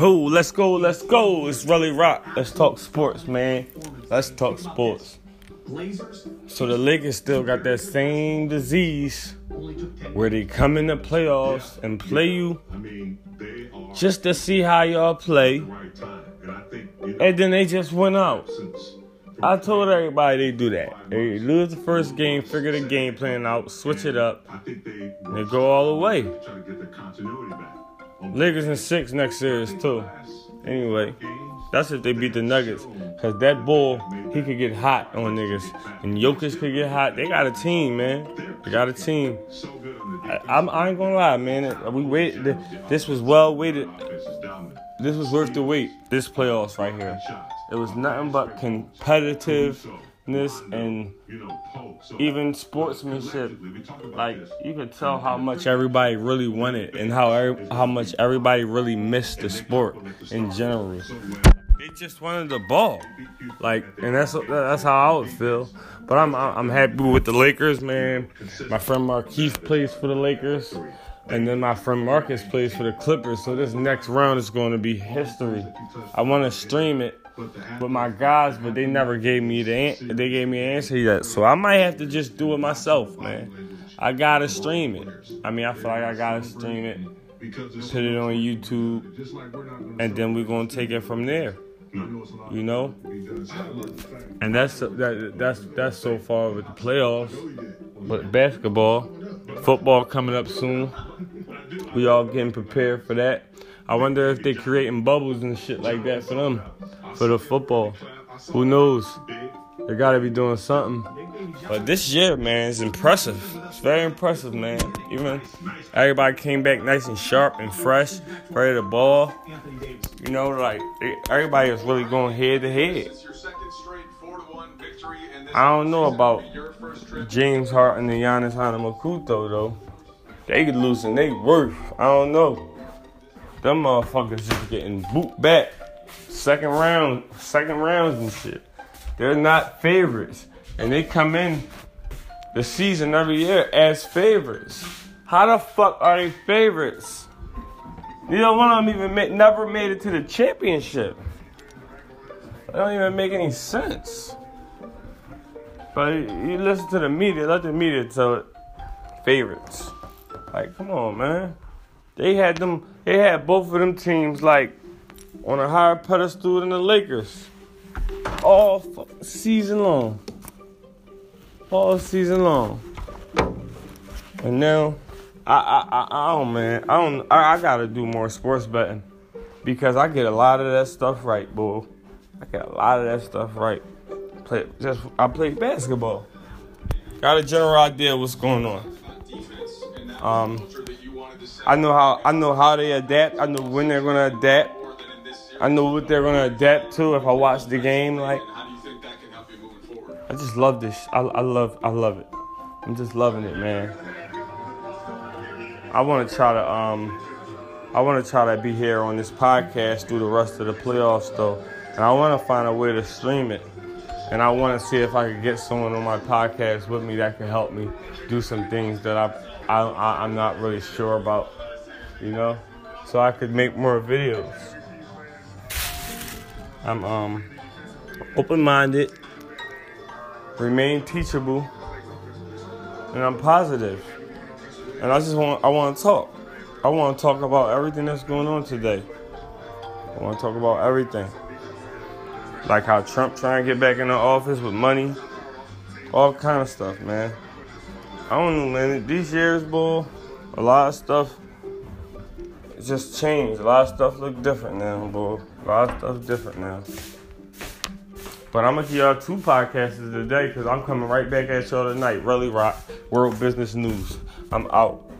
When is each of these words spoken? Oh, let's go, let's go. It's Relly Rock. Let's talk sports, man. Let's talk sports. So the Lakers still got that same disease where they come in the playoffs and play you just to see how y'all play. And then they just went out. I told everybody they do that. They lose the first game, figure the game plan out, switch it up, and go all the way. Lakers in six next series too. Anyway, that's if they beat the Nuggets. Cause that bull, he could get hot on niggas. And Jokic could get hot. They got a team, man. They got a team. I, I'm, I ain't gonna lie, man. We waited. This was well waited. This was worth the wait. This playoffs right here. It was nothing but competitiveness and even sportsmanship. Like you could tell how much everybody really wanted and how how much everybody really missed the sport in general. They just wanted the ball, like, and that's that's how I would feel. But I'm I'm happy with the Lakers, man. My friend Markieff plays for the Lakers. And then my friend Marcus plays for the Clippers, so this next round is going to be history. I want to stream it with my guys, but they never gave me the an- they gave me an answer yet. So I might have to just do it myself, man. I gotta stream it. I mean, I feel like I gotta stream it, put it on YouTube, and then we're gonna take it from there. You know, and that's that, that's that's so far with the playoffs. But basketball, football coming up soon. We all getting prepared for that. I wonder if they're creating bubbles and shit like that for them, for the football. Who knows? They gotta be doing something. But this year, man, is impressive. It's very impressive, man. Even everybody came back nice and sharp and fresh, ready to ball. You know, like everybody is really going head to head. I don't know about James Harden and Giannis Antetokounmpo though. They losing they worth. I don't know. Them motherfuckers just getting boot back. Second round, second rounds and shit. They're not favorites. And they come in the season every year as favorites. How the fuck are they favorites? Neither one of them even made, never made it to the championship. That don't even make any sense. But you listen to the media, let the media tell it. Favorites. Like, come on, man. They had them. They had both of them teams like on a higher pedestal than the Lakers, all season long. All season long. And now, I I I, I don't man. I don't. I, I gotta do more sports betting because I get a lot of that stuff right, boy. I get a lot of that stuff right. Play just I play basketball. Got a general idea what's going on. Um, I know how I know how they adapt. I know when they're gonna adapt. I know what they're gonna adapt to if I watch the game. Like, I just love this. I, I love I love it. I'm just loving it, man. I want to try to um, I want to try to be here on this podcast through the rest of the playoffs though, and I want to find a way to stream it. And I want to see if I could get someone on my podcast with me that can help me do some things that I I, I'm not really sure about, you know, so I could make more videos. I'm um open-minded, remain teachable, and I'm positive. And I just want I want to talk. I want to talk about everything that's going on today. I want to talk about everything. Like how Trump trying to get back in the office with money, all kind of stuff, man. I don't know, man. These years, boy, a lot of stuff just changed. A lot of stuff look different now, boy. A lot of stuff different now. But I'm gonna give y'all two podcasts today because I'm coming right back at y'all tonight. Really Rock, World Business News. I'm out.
Oh, 0.00 0.24
let's 0.24 0.50
go, 0.50 0.72
let's 0.74 1.02
go. 1.02 1.46
It's 1.46 1.64
Relly 1.64 1.96
Rock. 1.96 2.26
Let's 2.34 2.50
talk 2.50 2.78
sports, 2.78 3.28
man. 3.28 3.66
Let's 4.10 4.30
talk 4.30 4.58
sports. 4.58 5.18
So 6.48 6.66
the 6.66 6.76
Lakers 6.76 7.16
still 7.16 7.42
got 7.42 7.62
that 7.64 7.78
same 7.78 8.48
disease 8.48 9.36
where 10.12 10.28
they 10.28 10.44
come 10.44 10.76
in 10.76 10.88
the 10.88 10.96
playoffs 10.96 11.82
and 11.82 12.00
play 12.00 12.30
you 12.30 12.60
just 13.94 14.22
to 14.24 14.34
see 14.34 14.60
how 14.60 14.82
y'all 14.82 15.14
play. 15.14 15.58
And 17.20 17.38
then 17.38 17.50
they 17.50 17.64
just 17.64 17.92
went 17.92 18.16
out. 18.16 18.50
I 19.42 19.56
told 19.56 19.88
everybody 19.88 20.50
they 20.50 20.56
do 20.56 20.70
that. 20.70 21.10
They 21.10 21.38
lose 21.38 21.70
the 21.70 21.76
first 21.76 22.16
game, 22.16 22.42
figure 22.42 22.72
the 22.72 22.86
game 22.86 23.14
plan 23.14 23.46
out, 23.46 23.70
switch 23.70 24.04
it 24.04 24.16
up, 24.16 24.46
and 24.66 25.48
go 25.48 25.70
all 25.70 25.94
the 25.94 26.00
way. 26.00 26.22
Lakers 28.30 28.66
in 28.66 28.76
six 28.76 29.12
next 29.12 29.38
series 29.38 29.74
too. 29.74 30.04
Anyway, 30.64 31.14
that's 31.72 31.90
if 31.90 32.02
they 32.02 32.12
beat 32.12 32.32
the 32.32 32.42
Nuggets. 32.42 32.86
Cause 33.20 33.38
that 33.40 33.64
bull, 33.64 33.98
he 34.32 34.42
could 34.42 34.58
get 34.58 34.74
hot 34.74 35.14
on 35.14 35.36
niggas. 35.36 35.64
And 36.02 36.16
Jokic 36.16 36.58
could 36.58 36.72
get 36.72 36.88
hot. 36.88 37.16
They 37.16 37.28
got 37.28 37.46
a 37.46 37.52
team, 37.52 37.96
man. 37.96 38.60
They 38.64 38.70
got 38.70 38.88
a 38.88 38.92
team. 38.92 39.38
I, 40.24 40.40
I'm, 40.48 40.68
I 40.70 40.88
ain't 40.90 40.98
gonna 40.98 41.14
lie, 41.14 41.36
man. 41.36 41.92
We 41.92 42.02
waited. 42.02 42.58
This 42.88 43.08
was 43.08 43.20
well 43.20 43.54
waited. 43.56 43.88
This 45.00 45.16
was 45.16 45.30
worth 45.30 45.52
the 45.52 45.62
wait. 45.62 45.90
This 46.10 46.28
playoffs 46.28 46.78
right 46.78 46.94
here. 46.94 47.18
It 47.70 47.76
was 47.76 47.94
nothing 47.96 48.30
but 48.30 48.56
competitiveness 48.58 49.86
and 50.26 51.12
even 52.18 52.54
sportsmanship. 52.54 53.58
Like 54.04 54.38
you 54.64 54.74
could 54.74 54.92
tell 54.92 55.18
how 55.18 55.36
much 55.36 55.66
everybody 55.66 56.16
really 56.16 56.48
wanted 56.48 56.96
and 56.96 57.12
how 57.12 57.56
how 57.70 57.86
much 57.86 58.14
everybody 58.18 58.64
really 58.64 58.96
missed 58.96 59.40
the 59.40 59.50
sport 59.50 59.96
in 60.30 60.50
general. 60.52 61.00
They 61.78 61.88
just 61.96 62.20
wanted 62.20 62.48
the 62.48 62.60
ball, 62.60 63.00
like, 63.58 63.84
and 64.00 64.14
that's 64.14 64.36
that's 64.48 64.84
how 64.84 65.14
I 65.14 65.18
would 65.18 65.30
feel. 65.30 65.68
But 66.06 66.18
I'm 66.18 66.34
I'm 66.34 66.68
happy 66.68 67.02
with 67.02 67.24
the 67.24 67.32
Lakers, 67.32 67.80
man. 67.80 68.28
My 68.68 68.78
friend 68.78 69.08
Markieff 69.08 69.64
plays 69.64 69.92
for 69.92 70.06
the 70.06 70.14
Lakers. 70.14 70.72
And 71.28 71.46
then 71.46 71.60
my 71.60 71.74
friend 71.74 72.04
Marcus 72.04 72.42
plays 72.42 72.74
for 72.74 72.82
the 72.82 72.92
Clippers, 72.92 73.42
so 73.44 73.54
this 73.56 73.74
next 73.74 74.08
round 74.08 74.38
is 74.38 74.50
going 74.50 74.72
to 74.72 74.78
be 74.78 74.96
history. 74.98 75.64
I 76.14 76.22
want 76.22 76.44
to 76.44 76.50
stream 76.50 77.00
it 77.00 77.18
with 77.80 77.90
my 77.90 78.10
guys, 78.10 78.58
but 78.58 78.74
they 78.74 78.86
never 78.86 79.16
gave 79.16 79.42
me 79.42 79.62
the 79.62 79.74
an- 79.74 80.16
they 80.16 80.28
gave 80.28 80.48
me 80.48 80.58
an 80.58 80.76
answer 80.76 80.96
yet. 80.96 81.24
So 81.24 81.44
I 81.44 81.54
might 81.54 81.76
have 81.76 81.96
to 81.98 82.06
just 82.06 82.36
do 82.36 82.52
it 82.54 82.58
myself, 82.58 83.18
man. 83.18 83.50
I 83.98 84.12
gotta 84.12 84.48
stream 84.48 84.96
it. 84.96 85.08
I 85.44 85.50
mean, 85.50 85.64
I 85.64 85.72
feel 85.74 85.90
like 85.90 86.02
I 86.04 86.14
gotta 86.14 86.42
stream 86.42 86.84
it, 86.84 87.00
put 87.88 88.02
it 88.04 88.16
on 88.16 88.32
YouTube, 88.34 89.04
and 89.98 90.14
then 90.16 90.34
we're 90.34 90.44
gonna 90.44 90.68
take 90.68 90.90
it 90.90 91.00
from 91.02 91.26
there. 91.26 91.56
You 92.50 92.62
know, 92.62 92.94
and 94.40 94.54
that's 94.54 94.80
that, 94.80 95.32
that's 95.36 95.60
that's 95.74 95.98
so 95.98 96.18
far 96.18 96.50
with 96.50 96.66
the 96.66 96.72
playoffs. 96.72 97.34
But 98.00 98.32
basketball, 98.32 99.12
football 99.62 100.04
coming 100.04 100.34
up 100.34 100.48
soon. 100.48 100.92
We 101.94 102.06
all 102.06 102.24
getting 102.24 102.52
prepared 102.52 103.06
for 103.06 103.14
that. 103.14 103.44
I 103.88 103.94
wonder 103.94 104.28
if 104.30 104.42
they're 104.42 104.54
creating 104.54 105.04
bubbles 105.04 105.42
and 105.42 105.58
shit 105.58 105.80
like 105.80 106.04
that 106.04 106.24
for 106.24 106.34
them, 106.34 106.62
for 107.14 107.26
the 107.26 107.38
football. 107.38 107.94
Who 108.50 108.64
knows? 108.64 109.06
They 109.86 109.94
gotta 109.94 110.20
be 110.20 110.30
doing 110.30 110.56
something. 110.56 111.04
But 111.66 111.86
this 111.86 112.12
year, 112.12 112.36
man, 112.36 112.70
is 112.70 112.80
impressive. 112.80 113.42
It's 113.66 113.80
very 113.80 114.04
impressive, 114.04 114.54
man. 114.54 114.80
Even 115.10 115.40
everybody 115.92 116.36
came 116.36 116.62
back 116.62 116.82
nice 116.82 117.08
and 117.08 117.18
sharp 117.18 117.58
and 117.58 117.72
fresh, 117.72 118.20
ready 118.50 118.74
to 118.74 118.82
ball. 118.82 119.32
You 120.24 120.30
know, 120.30 120.50
like 120.50 120.80
everybody 121.28 121.70
is 121.70 121.82
really 121.82 122.04
going 122.04 122.36
head 122.36 122.62
to 122.62 122.72
head. 122.72 123.10
I 125.54 125.68
don't 125.68 125.90
know 125.90 126.04
about 126.04 126.44
James 127.28 127.70
Harden 127.70 128.08
and 128.10 128.20
Giannis 128.20 128.54
Antetokounmpo 128.54 129.26
though. 129.26 129.76
They 130.46 130.70
losing 130.70 131.14
they 131.14 131.30
worth. 131.30 131.76
I 131.98 132.04
don't 132.04 132.32
know. 132.32 132.70
Them 133.62 133.84
motherfuckers 133.84 134.48
just 134.48 134.70
getting 134.70 135.02
boot 135.12 135.40
back. 135.40 135.72
Second 136.28 136.70
round, 136.70 137.22
second 137.38 137.76
rounds 137.76 138.18
and 138.18 138.32
shit. 138.32 138.66
They're 139.18 139.36
not 139.36 139.80
favorites. 139.80 140.46
And 140.78 140.90
they 140.90 141.04
come 141.04 141.36
in 141.36 141.62
the 142.54 142.64
season 142.64 143.14
every 143.14 143.44
year 143.44 143.68
as 143.72 144.04
favorites. 144.04 144.84
How 145.26 145.46
the 145.46 145.58
fuck 145.58 145.98
are 146.00 146.16
they 146.16 146.30
favorites? 146.30 147.26
Neither 148.28 148.52
one 148.52 148.70
of 148.70 148.84
them 148.84 148.94
even 148.94 149.14
made, 149.14 149.32
never 149.32 149.66
made 149.66 149.90
it 149.90 150.00
to 150.02 150.10
the 150.10 150.22
championship. 150.22 151.16
That 152.66 152.72
don't 152.72 152.94
even 152.94 153.14
make 153.14 153.32
any 153.32 153.50
sense. 153.50 154.34
But 155.94 156.12
you 156.14 156.58
listen 156.58 156.88
to 156.88 156.98
the 156.98 157.08
media, 157.08 157.46
let 157.46 157.62
the 157.62 157.72
media 157.72 158.04
tell 158.04 158.34
it. 158.34 158.46
Favorites. 159.24 159.90
Like, 160.52 160.76
come 160.76 160.90
on, 160.90 161.18
man. 161.18 161.56
They 162.16 162.34
had 162.34 162.58
them. 162.58 162.86
They 163.04 163.18
had 163.18 163.46
both 163.46 163.66
of 163.66 163.80
them 163.80 163.96
teams 163.96 164.42
like 164.42 164.76
on 165.44 165.58
a 165.58 165.68
higher 165.68 165.96
pedestal 165.96 166.60
than 166.60 166.70
the 166.70 166.78
Lakers, 166.78 167.48
all 168.42 169.08
season 169.22 169.82
long. 169.82 170.20
All 171.70 171.98
season 171.98 172.42
long. 172.44 172.80
And 174.44 174.60
now, 174.60 174.96
I 175.46 175.54
I 175.54 175.88
I, 175.90 176.08
I 176.10 176.32
don't 176.32 176.52
man. 176.52 176.84
I 176.88 177.00
don't. 177.00 177.26
I, 177.30 177.54
I 177.54 177.60
gotta 177.60 177.86
do 177.86 178.06
more 178.06 178.28
sports 178.28 178.66
betting 178.66 179.02
because 179.64 179.96
I 179.96 180.08
get 180.08 180.26
a 180.26 180.30
lot 180.30 180.60
of 180.60 180.70
that 180.72 180.88
stuff 180.88 181.24
right, 181.24 181.52
boy. 181.54 181.86
I 182.40 182.44
get 182.46 182.66
a 182.66 182.72
lot 182.72 182.98
of 182.98 183.04
that 183.04 183.26
stuff 183.26 183.56
right. 183.56 183.82
Play 184.44 184.66
just 184.80 185.00
I 185.18 185.26
play 185.28 185.50
basketball. 185.50 186.26
Got 187.20 187.38
a 187.38 187.42
general 187.42 187.76
idea 187.76 188.16
what's 188.16 188.34
going 188.34 188.66
on. 188.66 188.98
Um, 190.20 190.68
I 191.66 191.76
know 191.76 191.92
how 191.92 192.20
I 192.24 192.32
know 192.32 192.54
how 192.54 192.76
they 192.76 192.92
adapt. 192.92 193.38
I 193.38 193.46
know 193.46 193.62
when 193.62 193.88
they're 193.88 194.02
gonna 194.02 194.36
adapt. 194.36 194.76
I 195.60 195.68
know 195.68 195.92
what 195.92 196.08
they're 196.08 196.22
gonna 196.22 196.44
adapt 196.44 196.92
to 196.94 197.14
if 197.14 197.24
I 197.24 197.32
watch 197.32 197.66
the 197.66 197.78
game. 197.78 198.16
Like, 198.16 198.40
I 200.28 200.32
just 200.32 200.56
love 200.56 200.80
this. 200.80 201.06
I, 201.12 201.20
I 201.20 201.40
love 201.40 201.78
I 201.82 201.88
love 201.88 202.18
it. 202.18 202.26
I'm 202.82 202.96
just 202.96 203.14
loving 203.14 203.44
it, 203.44 203.56
man. 203.56 203.96
I 205.92 206.00
want 206.00 206.28
to 206.28 206.34
try 206.34 206.52
to 206.52 206.72
um, 206.72 207.20
I 207.94 208.00
want 208.00 208.24
to 208.24 208.30
try 208.30 208.56
to 208.56 208.60
be 208.60 208.72
here 208.72 209.02
on 209.02 209.16
this 209.16 209.30
podcast 209.30 210.08
through 210.08 210.20
the 210.20 210.24
rest 210.24 210.58
of 210.58 210.66
the 210.66 210.72
playoffs 210.72 211.36
though, 211.36 211.62
and 211.90 212.00
I 212.00 212.12
want 212.12 212.40
to 212.40 212.46
find 212.46 212.66
a 212.66 212.72
way 212.72 212.92
to 212.92 213.04
stream 213.04 213.52
it. 213.52 213.60
And 214.32 214.40
I 214.40 214.48
want 214.48 214.80
to 214.80 214.86
see 214.86 214.96
if 214.96 215.14
I 215.14 215.30
could 215.30 215.42
get 215.42 215.58
someone 215.58 215.92
on 215.92 216.04
my 216.04 216.18
podcast 216.18 216.88
with 216.88 217.02
me 217.02 217.16
that 217.16 217.36
can 217.36 217.48
help 217.48 217.70
me 217.70 217.90
do 218.30 218.40
some 218.40 218.66
things 218.70 219.02
that 219.02 219.14
I 219.14 219.26
I, 219.68 220.24
I'm 220.24 220.34
not 220.34 220.58
really 220.58 220.80
sure 220.80 221.18
about, 221.18 221.52
you 222.18 222.30
know, 222.32 222.56
so 223.04 223.20
I 223.20 223.30
could 223.30 223.54
make 223.54 223.76
more 223.76 224.00
videos. 224.00 224.50
I'm 226.82 227.04
um 227.04 227.44
open-minded, 228.34 229.12
remain 230.58 231.04
teachable, 231.04 231.68
and 233.12 233.22
I'm 233.22 233.38
positive. 233.38 234.02
And 235.02 235.12
I 235.12 235.18
just 235.18 235.36
want 235.36 235.62
I 235.62 235.68
want 235.68 235.98
to 235.98 236.02
talk. 236.02 236.34
I 236.82 236.88
want 236.88 237.18
to 237.18 237.22
talk 237.22 237.42
about 237.42 237.68
everything 237.68 238.06
that's 238.06 238.24
going 238.24 238.46
on 238.46 238.64
today. 238.64 239.02
I 240.16 240.22
want 240.22 240.38
to 240.38 240.40
talk 240.40 240.56
about 240.56 240.86
everything. 240.86 241.28
Like 242.68 242.84
how 242.84 243.02
Trump 243.02 243.36
trying 243.36 243.64
to 243.64 243.72
get 243.72 243.80
back 243.80 243.98
in 243.98 244.08
the 244.08 244.14
office 244.14 244.60
with 244.60 244.72
money, 244.72 245.14
all 246.12 246.32
kind 246.32 246.62
of 246.62 246.68
stuff, 246.68 247.00
man. 247.00 247.32
I 248.30 248.38
don't 248.38 248.56
know, 248.56 248.68
man. 248.68 249.06
These 249.06 249.32
years, 249.32 249.62
boy, 249.62 250.04
a 250.54 250.62
lot 250.62 250.88
of 250.88 250.94
stuff 250.94 251.34
just 252.82 253.20
changed. 253.20 253.60
A 253.60 253.64
lot 253.64 253.82
of 253.82 253.94
stuff 253.94 254.18
look 254.18 254.40
different 254.42 254.76
now, 254.76 255.06
boy. 255.06 255.40
A 255.64 255.68
lot 255.68 255.90
of 255.90 255.98
stuff 255.98 256.26
different 256.26 256.58
now. 256.58 256.82
But 258.52 258.64
I'm 258.64 258.74
gonna 258.74 258.86
give 258.86 258.96
y'all 258.96 259.20
two 259.20 259.36
podcasts 259.36 259.96
today 259.96 260.48
because 260.48 260.66
I'm 260.66 260.82
coming 260.84 261.08
right 261.08 261.28
back 261.28 261.48
at 261.48 261.70
y'all 261.70 261.92
tonight. 261.92 262.24
Really 262.24 262.48
Rock, 262.48 262.76
World 263.10 263.38
Business 263.40 263.74
News. 263.74 264.18
I'm 264.50 264.66
out. 264.70 265.11